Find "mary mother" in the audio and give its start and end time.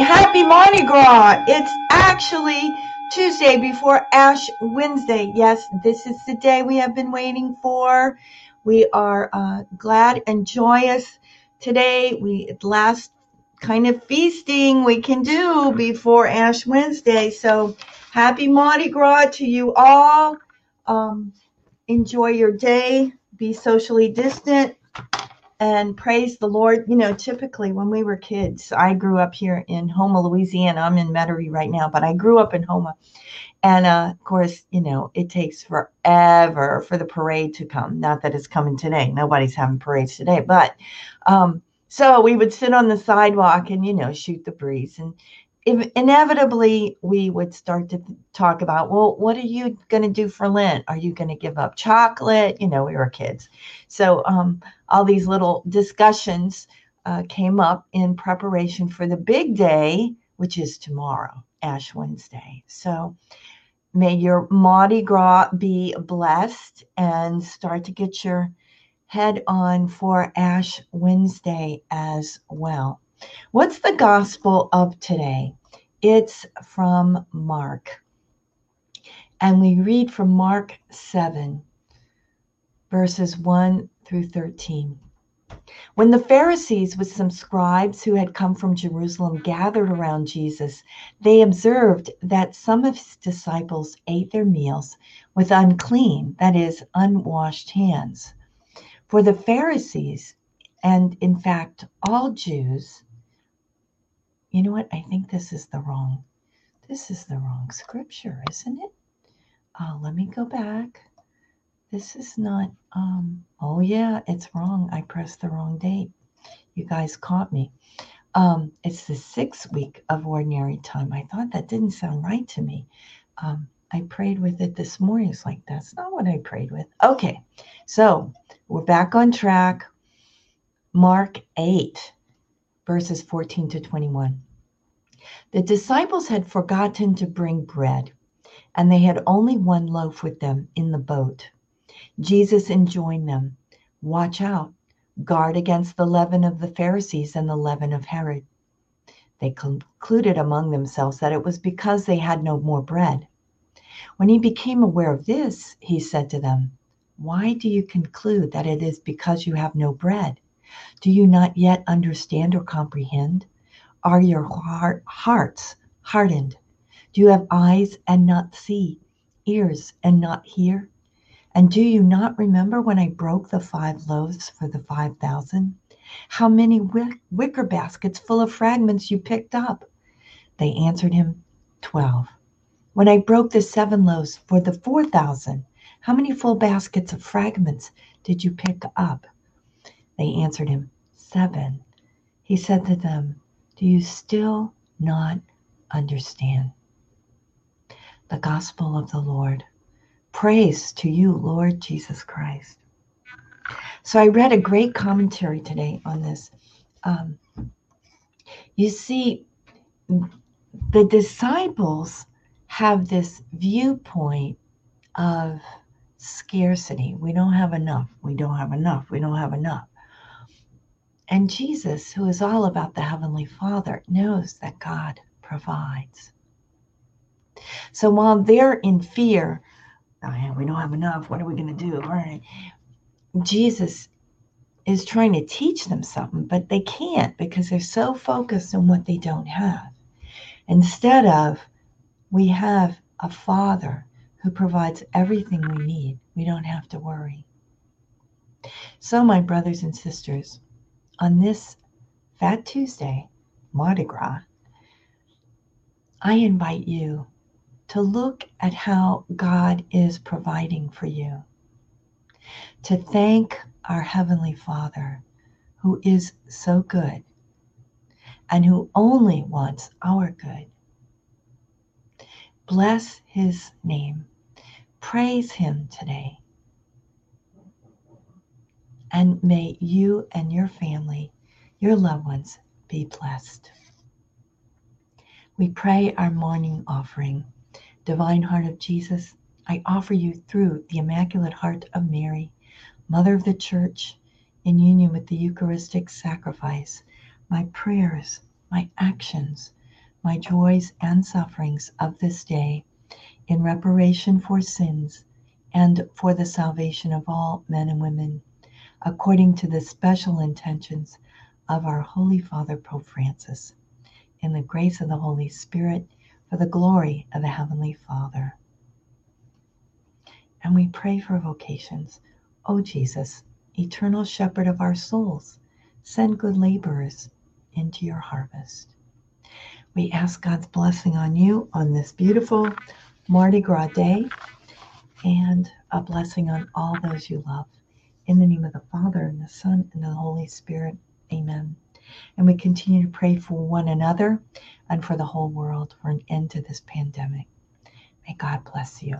292.10-293.34